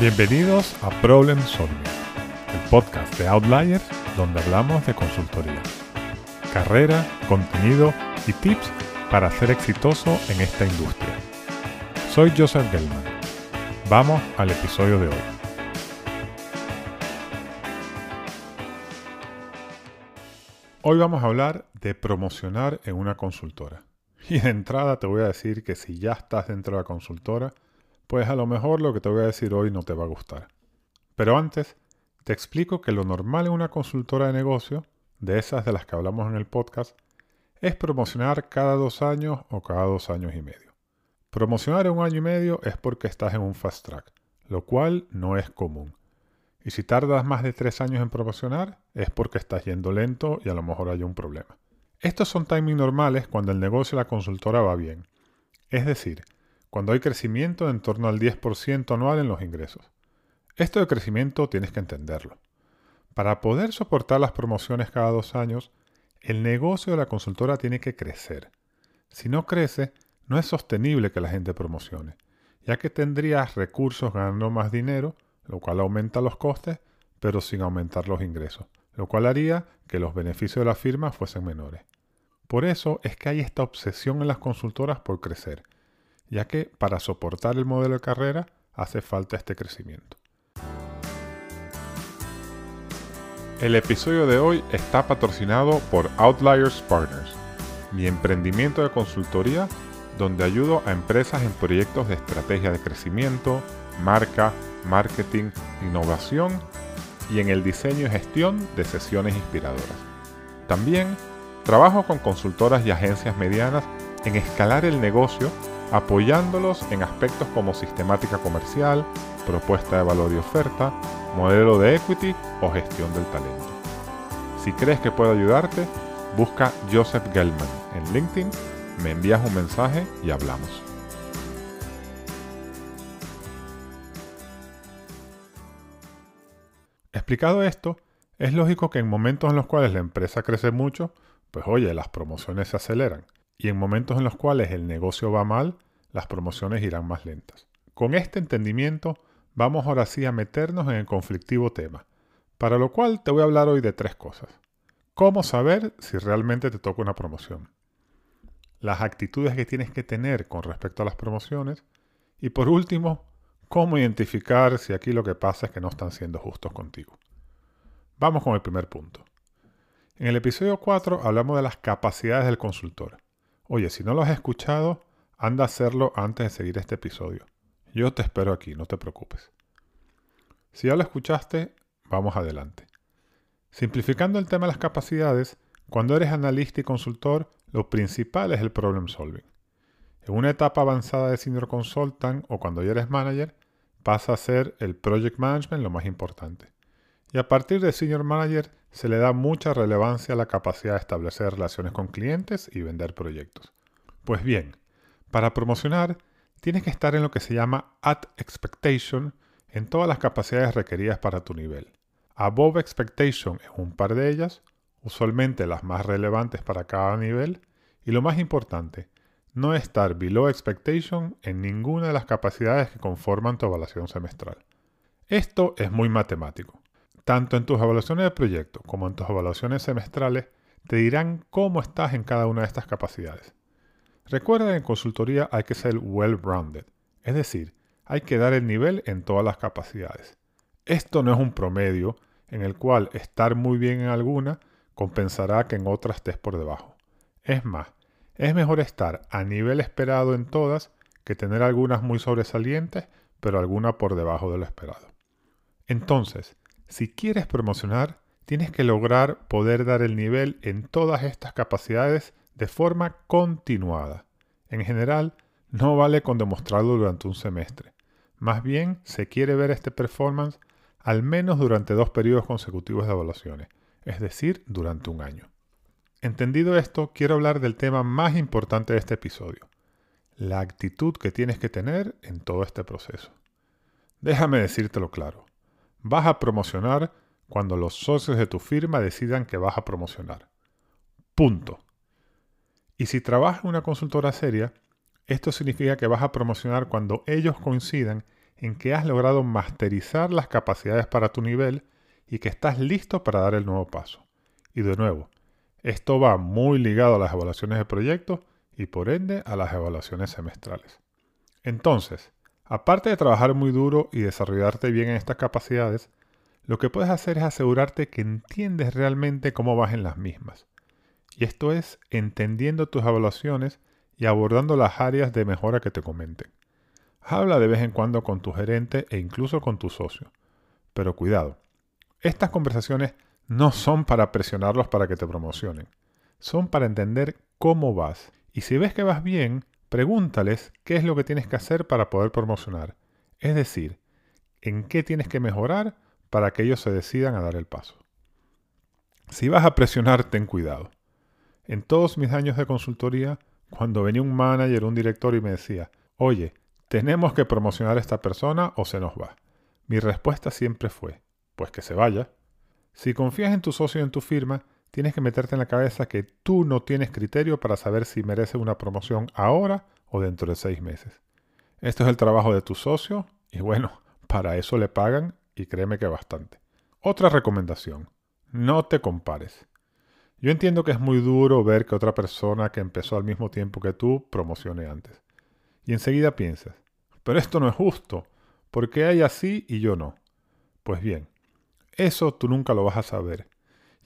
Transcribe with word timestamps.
Bienvenidos 0.00 0.80
a 0.84 0.90
Problem 1.00 1.40
Solving, 1.40 1.76
el 2.54 2.70
podcast 2.70 3.18
de 3.18 3.26
Outliers 3.26 3.82
donde 4.16 4.40
hablamos 4.40 4.86
de 4.86 4.94
consultoría, 4.94 5.60
carrera, 6.52 7.04
contenido 7.28 7.92
y 8.28 8.32
tips 8.32 8.70
para 9.10 9.28
ser 9.28 9.50
exitoso 9.50 10.16
en 10.28 10.40
esta 10.40 10.66
industria. 10.66 11.16
Soy 12.12 12.30
Joseph 12.30 12.70
Gelman. 12.70 13.02
Vamos 13.90 14.22
al 14.36 14.52
episodio 14.52 15.00
de 15.00 15.08
hoy. 15.08 15.14
Hoy 20.82 20.98
vamos 20.98 21.24
a 21.24 21.26
hablar 21.26 21.66
de 21.80 21.96
promocionar 21.96 22.80
en 22.84 22.94
una 22.94 23.16
consultora. 23.16 23.82
Y 24.28 24.38
de 24.38 24.50
entrada 24.50 25.00
te 25.00 25.08
voy 25.08 25.22
a 25.22 25.26
decir 25.26 25.64
que 25.64 25.74
si 25.74 25.98
ya 25.98 26.12
estás 26.12 26.46
dentro 26.46 26.76
de 26.76 26.82
la 26.82 26.84
consultora, 26.84 27.52
pues 28.08 28.28
a 28.28 28.34
lo 28.34 28.46
mejor 28.46 28.80
lo 28.80 28.92
que 28.92 29.00
te 29.00 29.08
voy 29.08 29.22
a 29.22 29.26
decir 29.26 29.54
hoy 29.54 29.70
no 29.70 29.84
te 29.84 29.92
va 29.92 30.04
a 30.04 30.08
gustar. 30.08 30.48
Pero 31.14 31.36
antes, 31.36 31.76
te 32.24 32.32
explico 32.32 32.80
que 32.80 32.90
lo 32.90 33.04
normal 33.04 33.46
en 33.46 33.52
una 33.52 33.68
consultora 33.68 34.26
de 34.26 34.32
negocio, 34.32 34.84
de 35.20 35.38
esas 35.38 35.64
de 35.64 35.72
las 35.72 35.86
que 35.86 35.94
hablamos 35.94 36.26
en 36.26 36.34
el 36.34 36.46
podcast, 36.46 36.98
es 37.60 37.76
promocionar 37.76 38.48
cada 38.48 38.74
dos 38.74 39.02
años 39.02 39.40
o 39.50 39.62
cada 39.62 39.84
dos 39.84 40.10
años 40.10 40.34
y 40.34 40.42
medio. 40.42 40.72
Promocionar 41.30 41.86
en 41.86 41.92
un 41.92 42.04
año 42.04 42.16
y 42.16 42.22
medio 42.22 42.60
es 42.62 42.78
porque 42.78 43.08
estás 43.08 43.34
en 43.34 43.42
un 43.42 43.54
fast 43.54 43.84
track, 43.84 44.10
lo 44.48 44.64
cual 44.64 45.06
no 45.10 45.36
es 45.36 45.50
común. 45.50 45.94
Y 46.64 46.70
si 46.70 46.84
tardas 46.84 47.24
más 47.26 47.42
de 47.42 47.52
tres 47.52 47.80
años 47.82 48.00
en 48.00 48.08
promocionar, 48.10 48.78
es 48.94 49.10
porque 49.10 49.38
estás 49.38 49.64
yendo 49.64 49.92
lento 49.92 50.40
y 50.44 50.48
a 50.48 50.54
lo 50.54 50.62
mejor 50.62 50.88
hay 50.88 51.02
un 51.02 51.14
problema. 51.14 51.58
Estos 52.00 52.28
son 52.28 52.46
timing 52.46 52.76
normales 52.76 53.28
cuando 53.28 53.52
el 53.52 53.60
negocio 53.60 53.96
de 53.98 54.04
la 54.04 54.08
consultora 54.08 54.62
va 54.62 54.76
bien. 54.76 55.06
Es 55.68 55.84
decir, 55.84 56.22
cuando 56.70 56.92
hay 56.92 57.00
crecimiento 57.00 57.70
en 57.70 57.80
torno 57.80 58.08
al 58.08 58.18
10% 58.18 58.94
anual 58.94 59.18
en 59.18 59.28
los 59.28 59.42
ingresos. 59.42 59.90
Esto 60.56 60.80
de 60.80 60.86
crecimiento 60.86 61.48
tienes 61.48 61.72
que 61.72 61.80
entenderlo. 61.80 62.38
Para 63.14 63.40
poder 63.40 63.72
soportar 63.72 64.20
las 64.20 64.32
promociones 64.32 64.90
cada 64.90 65.10
dos 65.10 65.34
años, 65.34 65.70
el 66.20 66.42
negocio 66.42 66.92
de 66.92 66.96
la 66.98 67.06
consultora 67.06 67.56
tiene 67.56 67.80
que 67.80 67.96
crecer. 67.96 68.50
Si 69.08 69.28
no 69.28 69.46
crece, 69.46 69.92
no 70.26 70.38
es 70.38 70.46
sostenible 70.46 71.10
que 71.10 71.20
la 71.20 71.30
gente 71.30 71.54
promocione, 71.54 72.16
ya 72.62 72.76
que 72.76 72.90
tendrías 72.90 73.54
recursos 73.54 74.12
ganando 74.12 74.50
más 74.50 74.70
dinero, 74.70 75.16
lo 75.46 75.60
cual 75.60 75.80
aumenta 75.80 76.20
los 76.20 76.36
costes, 76.36 76.80
pero 77.18 77.40
sin 77.40 77.62
aumentar 77.62 78.08
los 78.08 78.20
ingresos, 78.20 78.66
lo 78.94 79.06
cual 79.06 79.26
haría 79.26 79.66
que 79.86 79.98
los 79.98 80.14
beneficios 80.14 80.64
de 80.64 80.68
la 80.68 80.74
firma 80.74 81.12
fuesen 81.12 81.44
menores. 81.44 81.82
Por 82.46 82.64
eso 82.64 83.00
es 83.02 83.16
que 83.16 83.28
hay 83.28 83.40
esta 83.40 83.62
obsesión 83.62 84.22
en 84.22 84.28
las 84.28 84.38
consultoras 84.38 85.00
por 85.00 85.20
crecer, 85.20 85.64
ya 86.30 86.46
que 86.46 86.70
para 86.78 87.00
soportar 87.00 87.56
el 87.56 87.64
modelo 87.64 87.94
de 87.94 88.00
carrera 88.00 88.46
hace 88.74 89.00
falta 89.00 89.36
este 89.36 89.56
crecimiento. 89.56 90.16
El 93.60 93.74
episodio 93.74 94.26
de 94.26 94.38
hoy 94.38 94.62
está 94.72 95.08
patrocinado 95.08 95.80
por 95.90 96.08
Outliers 96.16 96.80
Partners, 96.82 97.34
mi 97.90 98.06
emprendimiento 98.06 98.82
de 98.82 98.90
consultoría 98.90 99.68
donde 100.16 100.44
ayudo 100.44 100.82
a 100.86 100.92
empresas 100.92 101.42
en 101.42 101.50
proyectos 101.52 102.08
de 102.08 102.14
estrategia 102.14 102.70
de 102.70 102.80
crecimiento, 102.80 103.62
marca, 104.02 104.52
marketing, 104.84 105.50
innovación 105.82 106.60
y 107.30 107.40
en 107.40 107.48
el 107.48 107.64
diseño 107.64 108.06
y 108.06 108.10
gestión 108.10 108.68
de 108.76 108.84
sesiones 108.84 109.34
inspiradoras. 109.34 109.96
También 110.66 111.16
trabajo 111.64 112.04
con 112.04 112.18
consultoras 112.18 112.84
y 112.86 112.90
agencias 112.90 113.36
medianas 113.36 113.84
en 114.24 114.36
escalar 114.36 114.84
el 114.84 115.00
negocio 115.00 115.50
apoyándolos 115.92 116.82
en 116.90 117.02
aspectos 117.02 117.48
como 117.54 117.74
sistemática 117.74 118.38
comercial, 118.38 119.04
propuesta 119.46 119.98
de 119.98 120.02
valor 120.02 120.32
y 120.32 120.36
oferta, 120.36 120.92
modelo 121.36 121.78
de 121.78 121.96
equity 121.96 122.34
o 122.60 122.70
gestión 122.70 123.12
del 123.14 123.24
talento. 123.26 123.66
Si 124.62 124.72
crees 124.72 125.00
que 125.00 125.10
puedo 125.10 125.32
ayudarte, 125.32 125.86
busca 126.36 126.72
Joseph 126.92 127.24
Gelman 127.32 127.68
en 127.94 128.12
LinkedIn, 128.12 128.50
me 129.02 129.12
envías 129.12 129.44
un 129.46 129.54
mensaje 129.54 130.06
y 130.22 130.30
hablamos. 130.30 130.82
Explicado 137.12 137.62
esto, 137.62 137.98
es 138.38 138.52
lógico 138.52 138.90
que 138.90 138.98
en 138.98 139.08
momentos 139.08 139.50
en 139.50 139.56
los 139.56 139.66
cuales 139.66 139.92
la 139.92 139.98
empresa 140.00 140.42
crece 140.42 140.70
mucho, 140.70 141.12
pues 141.50 141.64
oye, 141.66 141.92
las 141.94 142.08
promociones 142.08 142.68
se 142.68 142.76
aceleran 142.76 143.24
y 143.58 143.68
en 143.68 143.76
momentos 143.76 144.16
en 144.16 144.24
los 144.24 144.36
cuales 144.36 144.70
el 144.70 144.86
negocio 144.86 145.32
va 145.32 145.42
mal, 145.42 145.76
las 146.12 146.28
promociones 146.28 146.82
irán 146.82 147.06
más 147.06 147.26
lentas. 147.26 147.66
Con 147.92 148.14
este 148.14 148.38
entendimiento, 148.38 149.18
vamos 149.54 149.86
ahora 149.86 150.06
sí 150.06 150.24
a 150.24 150.30
meternos 150.30 150.86
en 150.86 150.94
el 150.94 151.06
conflictivo 151.06 151.72
tema, 151.72 152.06
para 152.56 152.78
lo 152.78 152.92
cual 152.92 153.20
te 153.24 153.32
voy 153.32 153.40
a 153.40 153.44
hablar 153.44 153.66
hoy 153.68 153.80
de 153.80 153.92
tres 153.92 154.14
cosas. 154.14 154.48
¿Cómo 155.14 155.42
saber 155.42 155.92
si 155.98 156.16
realmente 156.18 156.70
te 156.70 156.78
toca 156.78 157.02
una 157.02 157.16
promoción? 157.16 157.68
Las 158.78 159.00
actitudes 159.00 159.56
que 159.56 159.66
tienes 159.66 159.90
que 159.90 160.04
tener 160.04 160.46
con 160.46 160.62
respecto 160.62 161.02
a 161.02 161.06
las 161.06 161.16
promociones. 161.16 161.82
Y 162.40 162.50
por 162.50 162.68
último, 162.68 163.24
cómo 163.68 163.98
identificar 163.98 164.78
si 164.78 164.92
aquí 164.92 165.10
lo 165.10 165.24
que 165.24 165.34
pasa 165.34 165.66
es 165.66 165.72
que 165.72 165.80
no 165.80 165.88
están 165.88 166.12
siendo 166.12 166.38
justos 166.38 166.72
contigo. 166.72 167.18
Vamos 168.18 168.44
con 168.44 168.54
el 168.54 168.62
primer 168.62 168.88
punto. 168.88 169.24
En 170.16 170.28
el 170.28 170.36
episodio 170.36 170.78
4 170.78 171.22
hablamos 171.24 171.56
de 171.56 171.62
las 171.62 171.76
capacidades 171.76 172.46
del 172.46 172.58
consultor. 172.58 173.16
Oye, 173.70 173.90
si 173.90 174.02
no 174.02 174.14
lo 174.14 174.22
has 174.22 174.30
escuchado, 174.30 175.04
anda 175.36 175.64
a 175.64 175.66
hacerlo 175.66 176.14
antes 176.16 176.44
de 176.44 176.50
seguir 176.50 176.78
este 176.78 176.94
episodio. 176.94 177.44
Yo 177.92 178.14
te 178.14 178.22
espero 178.22 178.54
aquí, 178.54 178.74
no 178.74 178.86
te 178.86 178.96
preocupes. 178.96 179.50
Si 180.72 180.88
ya 180.88 180.96
lo 180.96 181.02
escuchaste, 181.02 181.74
vamos 182.08 182.34
adelante. 182.34 182.86
Simplificando 183.70 184.38
el 184.38 184.46
tema 184.46 184.64
de 184.64 184.72
las 184.72 184.78
capacidades, 184.78 185.58
cuando 185.90 186.16
eres 186.16 186.30
analista 186.30 186.80
y 186.80 186.84
consultor, 186.84 187.50
lo 187.70 187.90
principal 187.90 188.52
es 188.52 188.62
el 188.62 188.72
problem 188.72 189.06
solving. 189.06 189.44
En 190.22 190.34
una 190.34 190.48
etapa 190.48 190.80
avanzada 190.80 191.30
de 191.30 191.36
senior 191.36 191.68
consultant 191.68 192.46
o 192.48 192.58
cuando 192.58 192.82
ya 192.82 192.92
eres 192.92 193.10
manager, 193.10 193.54
pasa 194.02 194.32
a 194.32 194.38
ser 194.38 194.76
el 194.78 194.96
project 194.96 195.38
management 195.38 195.82
lo 195.82 195.90
más 195.90 196.06
importante. 196.06 196.72
Y 197.32 197.38
a 197.38 197.48
partir 197.48 197.80
de 197.80 197.92
senior 197.92 198.24
manager 198.24 198.70
se 198.90 199.08
le 199.08 199.18
da 199.18 199.32
mucha 199.32 199.74
relevancia 199.74 200.34
a 200.34 200.36
la 200.36 200.46
capacidad 200.46 200.94
de 200.94 201.00
establecer 201.00 201.52
relaciones 201.52 201.92
con 201.92 202.08
clientes 202.08 202.70
y 202.72 202.82
vender 202.82 203.14
proyectos. 203.14 203.72
Pues 204.24 204.42
bien, 204.42 204.76
para 205.30 205.52
promocionar 205.52 206.18
tienes 206.60 206.82
que 206.82 206.90
estar 206.90 207.14
en 207.14 207.22
lo 207.22 207.30
que 207.30 207.40
se 207.40 207.54
llama 207.54 207.92
at 208.02 208.24
expectation 208.36 209.34
en 209.68 209.86
todas 209.86 210.08
las 210.08 210.18
capacidades 210.18 210.74
requeridas 210.74 211.18
para 211.18 211.44
tu 211.44 211.54
nivel. 211.54 211.92
Above 212.34 212.78
expectation 212.80 213.60
en 213.64 213.82
un 213.82 213.92
par 213.92 214.14
de 214.14 214.30
ellas, 214.30 214.62
usualmente 215.02 215.66
las 215.66 215.84
más 215.84 216.06
relevantes 216.06 216.62
para 216.62 216.84
cada 216.84 217.16
nivel, 217.16 217.60
y 218.04 218.12
lo 218.12 218.22
más 218.22 218.38
importante, 218.38 219.08
no 219.52 219.74
estar 219.74 220.14
below 220.14 220.48
expectation 220.48 221.36
en 221.42 221.60
ninguna 221.60 222.06
de 222.06 222.12
las 222.12 222.24
capacidades 222.24 222.90
que 222.90 222.98
conforman 222.98 223.58
tu 223.58 223.66
evaluación 223.66 224.08
semestral. 224.08 224.64
Esto 225.26 225.74
es 225.76 225.90
muy 225.90 226.08
matemático. 226.08 226.80
Tanto 227.28 227.58
en 227.58 227.66
tus 227.66 227.78
evaluaciones 227.78 228.24
de 228.24 228.30
proyecto 228.30 228.80
como 228.86 229.06
en 229.06 229.14
tus 229.14 229.28
evaluaciones 229.28 229.82
semestrales 229.82 230.46
te 230.86 230.96
dirán 230.96 231.44
cómo 231.50 231.82
estás 231.82 232.14
en 232.14 232.24
cada 232.24 232.46
una 232.46 232.62
de 232.62 232.68
estas 232.68 232.86
capacidades. 232.86 233.52
Recuerda 234.24 234.70
que 234.70 234.78
en 234.78 234.82
consultoría 234.82 235.46
hay 235.52 235.64
que 235.64 235.74
ser 235.74 235.98
well-rounded, 235.98 236.86
es 237.22 237.34
decir, 237.34 237.74
hay 238.06 238.22
que 238.22 238.38
dar 238.38 238.54
el 238.54 238.66
nivel 238.66 239.02
en 239.04 239.24
todas 239.24 239.44
las 239.44 239.58
capacidades. 239.58 240.38
Esto 240.86 241.22
no 241.22 241.34
es 241.34 241.38
un 241.38 241.52
promedio 241.52 242.16
en 242.46 242.62
el 242.62 242.78
cual 242.78 243.10
estar 243.12 243.56
muy 243.56 243.76
bien 243.76 244.00
en 244.00 244.08
alguna 244.08 244.58
compensará 244.94 245.66
que 245.66 245.76
en 245.76 245.86
otras 245.86 246.16
estés 246.16 246.38
por 246.38 246.56
debajo. 246.56 246.96
Es 247.42 247.62
más, 247.62 247.88
es 248.36 248.54
mejor 248.54 248.80
estar 248.80 249.20
a 249.28 249.44
nivel 249.44 249.80
esperado 249.80 250.34
en 250.34 250.46
todas 250.46 250.92
que 251.24 251.36
tener 251.36 251.62
algunas 251.62 252.02
muy 252.02 252.20
sobresalientes, 252.20 253.06
pero 253.38 253.58
alguna 253.58 253.98
por 253.98 254.14
debajo 254.14 254.50
de 254.50 254.56
lo 254.56 254.64
esperado. 254.64 255.08
Entonces, 255.86 256.56
si 256.88 257.08
quieres 257.08 257.46
promocionar, 257.46 258.20
tienes 258.46 258.70
que 258.70 258.82
lograr 258.82 259.46
poder 259.46 259.84
dar 259.84 260.00
el 260.00 260.16
nivel 260.16 260.58
en 260.62 260.84
todas 260.84 261.22
estas 261.22 261.52
capacidades 261.52 262.32
de 262.54 262.66
forma 262.66 263.16
continuada. 263.26 264.24
En 264.70 264.84
general, 264.84 265.34
no 265.70 265.96
vale 265.96 266.22
con 266.22 266.38
demostrarlo 266.38 266.96
durante 266.96 267.28
un 267.28 267.34
semestre. 267.34 267.92
Más 268.38 268.62
bien, 268.62 269.00
se 269.04 269.28
quiere 269.28 269.54
ver 269.54 269.70
este 269.70 269.90
performance 269.90 270.58
al 270.98 271.22
menos 271.22 271.58
durante 271.58 271.94
dos 271.94 272.10
periodos 272.10 272.46
consecutivos 272.46 273.06
de 273.06 273.12
evaluaciones, 273.12 273.68
es 274.04 274.18
decir, 274.18 274.62
durante 274.66 275.10
un 275.10 275.20
año. 275.20 275.48
Entendido 276.22 276.78
esto, 276.78 277.12
quiero 277.14 277.34
hablar 277.34 277.60
del 277.60 277.76
tema 277.76 278.02
más 278.02 278.36
importante 278.36 278.94
de 278.94 278.98
este 278.98 279.14
episodio, 279.14 279.68
la 280.36 280.60
actitud 280.60 281.14
que 281.14 281.32
tienes 281.32 281.58
que 281.58 281.68
tener 281.68 282.16
en 282.22 282.40
todo 282.40 282.62
este 282.62 282.82
proceso. 282.82 283.30
Déjame 284.20 284.58
decírtelo 284.58 285.10
claro 285.10 285.47
vas 286.02 286.26
a 286.26 286.38
promocionar 286.38 287.12
cuando 287.48 287.76
los 287.76 287.94
socios 287.94 288.36
de 288.36 288.46
tu 288.46 288.58
firma 288.58 289.00
decidan 289.00 289.46
que 289.46 289.56
vas 289.56 289.78
a 289.78 289.84
promocionar. 289.84 290.48
Punto. 291.34 291.78
Y 292.96 293.06
si 293.06 293.20
trabajas 293.20 293.64
en 293.64 293.70
una 293.70 293.82
consultora 293.82 294.32
seria, 294.32 294.74
esto 295.26 295.52
significa 295.52 295.96
que 295.96 296.06
vas 296.06 296.22
a 296.22 296.32
promocionar 296.32 296.88
cuando 296.88 297.22
ellos 297.26 297.58
coincidan 297.58 298.24
en 298.56 298.76
que 298.76 298.94
has 298.94 299.06
logrado 299.06 299.42
masterizar 299.44 300.32
las 300.32 300.48
capacidades 300.48 301.06
para 301.06 301.30
tu 301.30 301.42
nivel 301.42 301.84
y 302.26 302.38
que 302.40 302.48
estás 302.48 302.78
listo 302.78 303.24
para 303.24 303.40
dar 303.40 303.54
el 303.54 303.64
nuevo 303.64 303.86
paso. 303.86 304.26
Y 304.74 304.82
de 304.82 304.96
nuevo, 304.96 305.28
esto 305.82 306.18
va 306.18 306.36
muy 306.36 306.78
ligado 306.78 307.16
a 307.16 307.18
las 307.18 307.32
evaluaciones 307.32 307.78
de 307.78 307.84
proyectos 307.84 308.40
y 308.76 308.86
por 308.86 309.08
ende 309.08 309.42
a 309.46 309.56
las 309.56 309.72
evaluaciones 309.72 310.30
semestrales. 310.30 311.00
Entonces, 311.62 312.32
aparte 312.68 313.10
de 313.10 313.16
trabajar 313.16 313.54
muy 313.54 313.72
duro 313.72 314.08
y 314.12 314.20
desarrollarte 314.20 314.90
bien 314.90 315.08
en 315.08 315.16
estas 315.16 315.36
capacidades, 315.36 316.10
lo 316.64 316.78
que 316.78 316.90
puedes 316.90 317.10
hacer 317.10 317.38
es 317.38 317.44
asegurarte 317.44 318.08
que 318.08 318.20
entiendes 318.20 318.94
realmente 318.94 319.52
cómo 319.52 319.74
vas 319.74 319.94
en 319.94 320.02
las 320.02 320.18
mismas. 320.18 320.66
Y 321.34 321.44
esto 321.44 321.72
es 321.72 321.98
entendiendo 322.10 322.88
tus 322.88 323.02
evaluaciones 323.02 323.80
y 324.16 324.26
abordando 324.26 324.76
las 324.76 325.00
áreas 325.00 325.32
de 325.32 325.44
mejora 325.44 325.80
que 325.80 325.90
te 325.90 326.02
comenten. 326.02 326.50
Habla 327.22 327.58
de 327.58 327.68
vez 327.68 327.80
en 327.80 327.90
cuando 327.90 328.22
con 328.22 328.40
tu 328.40 328.52
gerente 328.52 329.06
e 329.10 329.18
incluso 329.18 329.60
con 329.60 329.78
tu 329.78 329.88
socio. 329.88 330.32
Pero 330.92 331.16
cuidado, 331.16 331.58
estas 332.20 332.50
conversaciones 332.50 333.14
no 333.46 333.72
son 333.72 334.04
para 334.04 334.32
presionarlos 334.32 334.88
para 334.88 335.08
que 335.08 335.16
te 335.16 335.26
promocionen. 335.26 335.88
Son 336.38 336.68
para 336.68 336.86
entender 336.86 337.36
cómo 337.58 337.94
vas. 337.94 338.32
Y 338.52 338.62
si 338.62 338.76
ves 338.76 338.92
que 338.92 339.02
vas 339.02 339.22
bien, 339.22 339.64
pregúntales 339.88 340.72
qué 340.84 340.96
es 340.96 341.04
lo 341.04 341.16
que 341.16 341.24
tienes 341.24 341.46
que 341.46 341.56
hacer 341.56 341.86
para 341.86 342.10
poder 342.10 342.30
promocionar. 342.30 342.96
Es 343.38 343.54
decir, 343.54 343.98
en 344.62 344.84
qué 344.84 345.02
tienes 345.02 345.28
que 345.28 345.40
mejorar 345.40 345.96
para 346.30 346.52
que 346.52 346.62
ellos 346.62 346.80
se 346.80 346.90
decidan 346.90 347.34
a 347.34 347.40
dar 347.40 347.56
el 347.56 347.66
paso. 347.66 347.96
Si 349.30 349.48
vas 349.48 349.64
a 349.64 349.74
presionar, 349.74 350.24
ten 350.24 350.46
cuidado. 350.46 350.90
En 351.64 351.82
todos 351.82 352.18
mis 352.18 352.32
años 352.32 352.56
de 352.56 352.66
consultoría, 352.66 353.38
cuando 353.70 354.02
venía 354.02 354.22
un 354.22 354.34
manager 354.34 354.84
o 354.84 354.88
un 354.88 354.94
director 354.94 355.34
y 355.34 355.40
me 355.40 355.50
decía, 355.50 355.90
oye, 356.16 356.54
tenemos 356.88 357.34
que 357.34 357.44
promocionar 357.44 357.98
a 357.98 358.00
esta 358.00 358.22
persona 358.22 358.72
o 358.76 358.84
se 358.84 359.00
nos 359.00 359.12
va. 359.12 359.36
Mi 359.86 360.00
respuesta 360.00 360.50
siempre 360.50 360.88
fue, 360.88 361.20
pues 361.54 361.70
que 361.70 361.82
se 361.82 361.94
vaya. 361.94 362.30
Si 362.92 363.12
confías 363.12 363.52
en 363.52 363.60
tu 363.60 363.72
socio 363.72 364.00
y 364.00 364.04
en 364.04 364.10
tu 364.10 364.20
firma, 364.20 364.64
tienes 364.90 365.14
que 365.14 365.20
meterte 365.20 365.54
en 365.54 365.60
la 365.60 365.66
cabeza 365.66 366.06
que 366.06 366.22
tú 366.22 366.64
no 366.64 366.82
tienes 366.82 367.10
criterio 367.10 367.60
para 367.60 367.76
saber 367.76 368.04
si 368.04 368.22
merece 368.22 368.58
una 368.58 368.78
promoción 368.78 369.30
ahora 369.34 369.86
o 370.10 370.20
dentro 370.20 370.48
de 370.48 370.56
seis 370.56 370.80
meses. 370.80 371.20
Esto 371.80 372.04
es 372.04 372.08
el 372.08 372.16
trabajo 372.16 372.54
de 372.54 372.62
tu 372.62 372.74
socio 372.74 373.26
y 373.50 373.60
bueno, 373.60 374.00
para 374.26 374.56
eso 374.56 374.78
le 374.78 374.88
pagan 374.88 375.34
y 375.54 375.66
créeme 375.66 375.98
que 375.98 376.06
bastante. 376.06 376.60
Otra 377.00 377.28
recomendación, 377.28 378.08
no 378.50 378.84
te 378.84 379.00
compares. 379.00 379.66
Yo 380.40 380.50
entiendo 380.50 380.84
que 380.84 380.92
es 380.92 381.00
muy 381.00 381.20
duro 381.20 381.64
ver 381.64 381.84
que 381.84 381.94
otra 381.94 382.14
persona 382.14 382.70
que 382.70 382.80
empezó 382.80 383.16
al 383.16 383.24
mismo 383.24 383.50
tiempo 383.50 383.80
que 383.80 383.92
tú 383.92 384.28
promocione 384.30 384.86
antes. 384.86 385.20
Y 385.84 385.92
enseguida 385.92 386.36
piensas, 386.36 386.74
pero 387.24 387.38
esto 387.38 387.60
no 387.60 387.68
es 387.68 387.74
justo, 387.74 388.26
¿por 388.70 388.90
qué 388.90 389.04
hay 389.04 389.22
así 389.22 389.64
y 389.68 389.80
yo 389.80 389.96
no? 389.96 390.14
Pues 390.82 391.00
bien, 391.00 391.28
eso 391.96 392.32
tú 392.32 392.48
nunca 392.48 392.74
lo 392.74 392.84
vas 392.84 392.96
a 392.96 393.02
saber, 393.02 393.48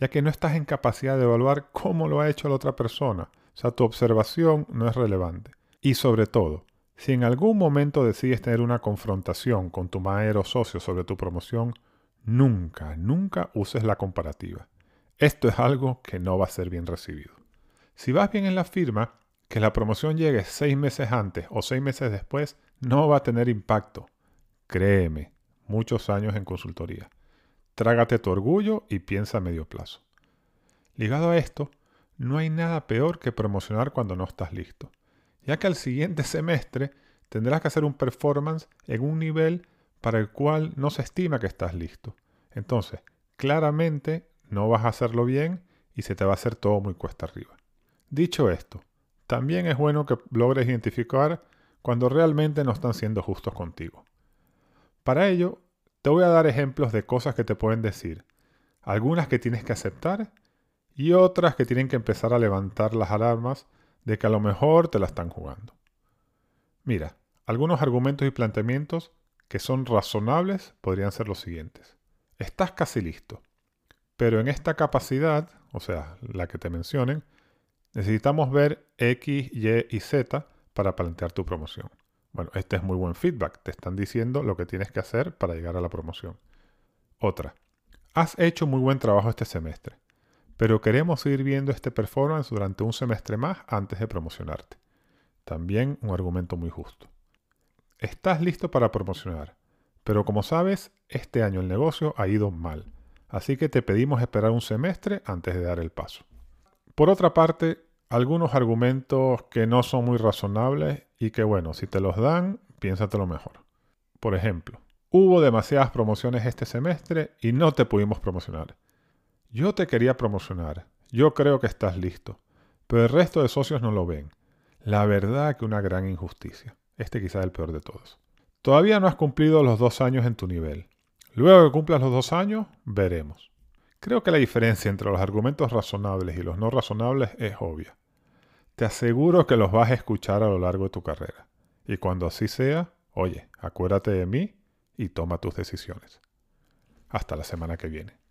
ya 0.02 0.10
que 0.10 0.20
no 0.20 0.30
estás 0.30 0.56
en 0.56 0.64
capacidad 0.64 1.16
de 1.16 1.22
evaluar 1.22 1.68
cómo 1.70 2.08
lo 2.08 2.20
ha 2.20 2.28
hecho 2.28 2.48
la 2.48 2.56
otra 2.56 2.74
persona, 2.74 3.28
o 3.54 3.56
sea, 3.56 3.70
tu 3.70 3.84
observación 3.84 4.66
no 4.68 4.88
es 4.88 4.96
relevante. 4.96 5.52
Y 5.80 5.94
sobre 5.94 6.26
todo, 6.26 6.64
si 6.96 7.12
en 7.12 7.22
algún 7.22 7.56
momento 7.56 8.04
decides 8.04 8.42
tener 8.42 8.60
una 8.60 8.80
confrontación 8.80 9.70
con 9.70 9.88
tu 9.88 10.00
maestro 10.00 10.42
socio 10.42 10.80
sobre 10.80 11.04
tu 11.04 11.16
promoción, 11.16 11.74
nunca, 12.24 12.96
nunca 12.96 13.50
uses 13.54 13.84
la 13.84 13.94
comparativa. 13.94 14.66
Esto 15.18 15.46
es 15.46 15.60
algo 15.60 16.02
que 16.02 16.18
no 16.18 16.36
va 16.36 16.46
a 16.46 16.50
ser 16.50 16.68
bien 16.68 16.86
recibido. 16.86 17.34
Si 17.94 18.10
vas 18.10 18.28
bien 18.32 18.44
en 18.44 18.56
la 18.56 18.64
firma, 18.64 19.20
que 19.46 19.60
la 19.60 19.72
promoción 19.72 20.16
llegue 20.16 20.42
seis 20.42 20.76
meses 20.76 21.12
antes 21.12 21.46
o 21.48 21.62
seis 21.62 21.80
meses 21.80 22.10
después 22.10 22.56
no 22.80 23.06
va 23.06 23.18
a 23.18 23.22
tener 23.22 23.48
impacto. 23.48 24.06
Créeme, 24.66 25.30
muchos 25.68 26.10
años 26.10 26.34
en 26.34 26.44
consultoría. 26.44 27.08
Trágate 27.74 28.18
tu 28.18 28.30
orgullo 28.30 28.84
y 28.88 29.00
piensa 29.00 29.38
a 29.38 29.40
medio 29.40 29.66
plazo. 29.66 30.02
Ligado 30.96 31.30
a 31.30 31.38
esto, 31.38 31.70
no 32.18 32.38
hay 32.38 32.50
nada 32.50 32.86
peor 32.86 33.18
que 33.18 33.32
promocionar 33.32 33.92
cuando 33.92 34.14
no 34.14 34.24
estás 34.24 34.52
listo, 34.52 34.90
ya 35.44 35.58
que 35.58 35.66
al 35.66 35.74
siguiente 35.74 36.22
semestre 36.24 36.92
tendrás 37.28 37.60
que 37.60 37.68
hacer 37.68 37.84
un 37.84 37.94
performance 37.94 38.68
en 38.86 39.00
un 39.02 39.18
nivel 39.18 39.66
para 40.00 40.18
el 40.18 40.30
cual 40.30 40.72
no 40.76 40.90
se 40.90 41.02
estima 41.02 41.38
que 41.38 41.46
estás 41.46 41.74
listo. 41.74 42.14
Entonces, 42.50 43.00
claramente 43.36 44.28
no 44.50 44.68
vas 44.68 44.84
a 44.84 44.88
hacerlo 44.88 45.24
bien 45.24 45.62
y 45.94 46.02
se 46.02 46.14
te 46.14 46.24
va 46.24 46.32
a 46.32 46.34
hacer 46.34 46.56
todo 46.56 46.80
muy 46.80 46.94
cuesta 46.94 47.26
arriba. 47.26 47.56
Dicho 48.10 48.50
esto, 48.50 48.82
también 49.26 49.66
es 49.66 49.78
bueno 49.78 50.04
que 50.04 50.18
logres 50.30 50.68
identificar 50.68 51.42
cuando 51.80 52.08
realmente 52.08 52.64
no 52.64 52.72
están 52.72 52.92
siendo 52.94 53.22
justos 53.22 53.54
contigo. 53.54 54.04
Para 55.04 55.28
ello, 55.28 55.58
te 56.02 56.10
voy 56.10 56.24
a 56.24 56.28
dar 56.28 56.46
ejemplos 56.46 56.92
de 56.92 57.04
cosas 57.04 57.34
que 57.34 57.44
te 57.44 57.54
pueden 57.54 57.82
decir, 57.82 58.24
algunas 58.82 59.28
que 59.28 59.38
tienes 59.38 59.64
que 59.64 59.72
aceptar 59.72 60.32
y 60.94 61.12
otras 61.12 61.56
que 61.56 61.64
tienen 61.64 61.88
que 61.88 61.96
empezar 61.96 62.34
a 62.34 62.38
levantar 62.38 62.94
las 62.94 63.10
alarmas 63.10 63.66
de 64.04 64.18
que 64.18 64.26
a 64.26 64.30
lo 64.30 64.40
mejor 64.40 64.88
te 64.88 64.98
la 64.98 65.06
están 65.06 65.28
jugando. 65.28 65.74
Mira, 66.84 67.16
algunos 67.46 67.80
argumentos 67.80 68.26
y 68.26 68.30
planteamientos 68.30 69.12
que 69.48 69.58
son 69.58 69.86
razonables 69.86 70.74
podrían 70.80 71.12
ser 71.12 71.28
los 71.28 71.40
siguientes. 71.40 71.96
Estás 72.38 72.72
casi 72.72 73.00
listo, 73.00 73.42
pero 74.16 74.40
en 74.40 74.48
esta 74.48 74.74
capacidad, 74.74 75.48
o 75.72 75.80
sea, 75.80 76.16
la 76.20 76.48
que 76.48 76.58
te 76.58 76.70
mencionen, 76.70 77.24
Necesitamos 77.94 78.50
ver 78.50 78.86
X, 78.96 79.50
Y 79.52 79.94
y 79.94 80.00
Z 80.00 80.46
para 80.72 80.96
plantear 80.96 81.32
tu 81.32 81.44
promoción. 81.44 81.90
Bueno, 82.32 82.50
este 82.54 82.76
es 82.76 82.82
muy 82.82 82.96
buen 82.96 83.14
feedback. 83.14 83.62
Te 83.62 83.70
están 83.70 83.94
diciendo 83.94 84.42
lo 84.42 84.56
que 84.56 84.66
tienes 84.66 84.90
que 84.90 85.00
hacer 85.00 85.36
para 85.36 85.54
llegar 85.54 85.76
a 85.76 85.80
la 85.80 85.90
promoción. 85.90 86.38
Otra. 87.18 87.54
Has 88.14 88.38
hecho 88.38 88.66
muy 88.66 88.80
buen 88.80 88.98
trabajo 88.98 89.30
este 89.30 89.44
semestre, 89.44 89.96
pero 90.56 90.80
queremos 90.80 91.20
seguir 91.20 91.44
viendo 91.44 91.72
este 91.72 91.90
performance 91.90 92.50
durante 92.50 92.84
un 92.84 92.92
semestre 92.92 93.36
más 93.36 93.58
antes 93.66 94.00
de 94.00 94.08
promocionarte. 94.08 94.76
También 95.44 95.98
un 96.02 96.10
argumento 96.10 96.56
muy 96.56 96.68
justo. 96.68 97.08
Estás 97.98 98.40
listo 98.40 98.70
para 98.70 98.92
promocionar, 98.92 99.56
pero 100.04 100.24
como 100.24 100.42
sabes, 100.42 100.90
este 101.08 101.42
año 101.42 101.60
el 101.60 101.68
negocio 101.68 102.14
ha 102.16 102.26
ido 102.28 102.50
mal, 102.50 102.92
así 103.28 103.56
que 103.56 103.68
te 103.68 103.80
pedimos 103.82 104.20
esperar 104.20 104.50
un 104.50 104.60
semestre 104.60 105.22
antes 105.24 105.54
de 105.54 105.62
dar 105.62 105.78
el 105.78 105.90
paso. 105.90 106.24
Por 106.94 107.08
otra 107.08 107.32
parte, 107.32 107.86
algunos 108.12 108.54
argumentos 108.54 109.44
que 109.44 109.66
no 109.66 109.82
son 109.82 110.04
muy 110.04 110.18
razonables 110.18 111.04
y 111.18 111.30
que 111.30 111.44
bueno, 111.44 111.72
si 111.72 111.86
te 111.86 111.98
los 111.98 112.16
dan, 112.16 112.60
piénsatelo 112.78 113.26
mejor. 113.26 113.64
Por 114.20 114.34
ejemplo, 114.34 114.80
hubo 115.08 115.40
demasiadas 115.40 115.90
promociones 115.92 116.44
este 116.44 116.66
semestre 116.66 117.32
y 117.40 117.52
no 117.52 117.72
te 117.72 117.86
pudimos 117.86 118.20
promocionar. 118.20 118.76
Yo 119.50 119.74
te 119.74 119.86
quería 119.86 120.18
promocionar, 120.18 120.86
yo 121.10 121.32
creo 121.32 121.58
que 121.58 121.66
estás 121.66 121.96
listo, 121.96 122.38
pero 122.86 123.04
el 123.04 123.08
resto 123.08 123.40
de 123.40 123.48
socios 123.48 123.80
no 123.80 123.90
lo 123.90 124.04
ven. 124.04 124.30
La 124.80 125.06
verdad 125.06 125.56
que 125.56 125.64
una 125.64 125.80
gran 125.80 126.06
injusticia. 126.06 126.76
Este 126.98 127.18
quizá 127.20 127.38
es 127.38 127.46
el 127.46 127.52
peor 127.52 127.72
de 127.72 127.80
todos. 127.80 128.18
Todavía 128.60 129.00
no 129.00 129.06
has 129.06 129.14
cumplido 129.14 129.62
los 129.62 129.78
dos 129.78 130.02
años 130.02 130.26
en 130.26 130.34
tu 130.34 130.46
nivel. 130.46 130.86
Luego 131.34 131.64
que 131.64 131.72
cumplas 131.72 132.02
los 132.02 132.12
dos 132.12 132.34
años, 132.34 132.66
veremos. 132.84 133.50
Creo 134.00 134.22
que 134.22 134.32
la 134.32 134.38
diferencia 134.38 134.90
entre 134.90 135.10
los 135.10 135.20
argumentos 135.20 135.72
razonables 135.72 136.36
y 136.36 136.42
los 136.42 136.58
no 136.58 136.68
razonables 136.68 137.30
es 137.38 137.54
obvia. 137.58 137.96
Te 138.74 138.84
aseguro 138.84 139.46
que 139.46 139.56
los 139.56 139.70
vas 139.70 139.90
a 139.90 139.94
escuchar 139.94 140.42
a 140.42 140.48
lo 140.48 140.58
largo 140.58 140.84
de 140.84 140.90
tu 140.90 141.02
carrera. 141.02 141.46
Y 141.86 141.98
cuando 141.98 142.26
así 142.26 142.48
sea, 142.48 142.92
oye, 143.12 143.48
acuérdate 143.58 144.10
de 144.10 144.26
mí 144.26 144.54
y 144.96 145.10
toma 145.10 145.38
tus 145.38 145.54
decisiones. 145.54 146.20
Hasta 147.08 147.36
la 147.36 147.44
semana 147.44 147.76
que 147.76 147.88
viene. 147.88 148.21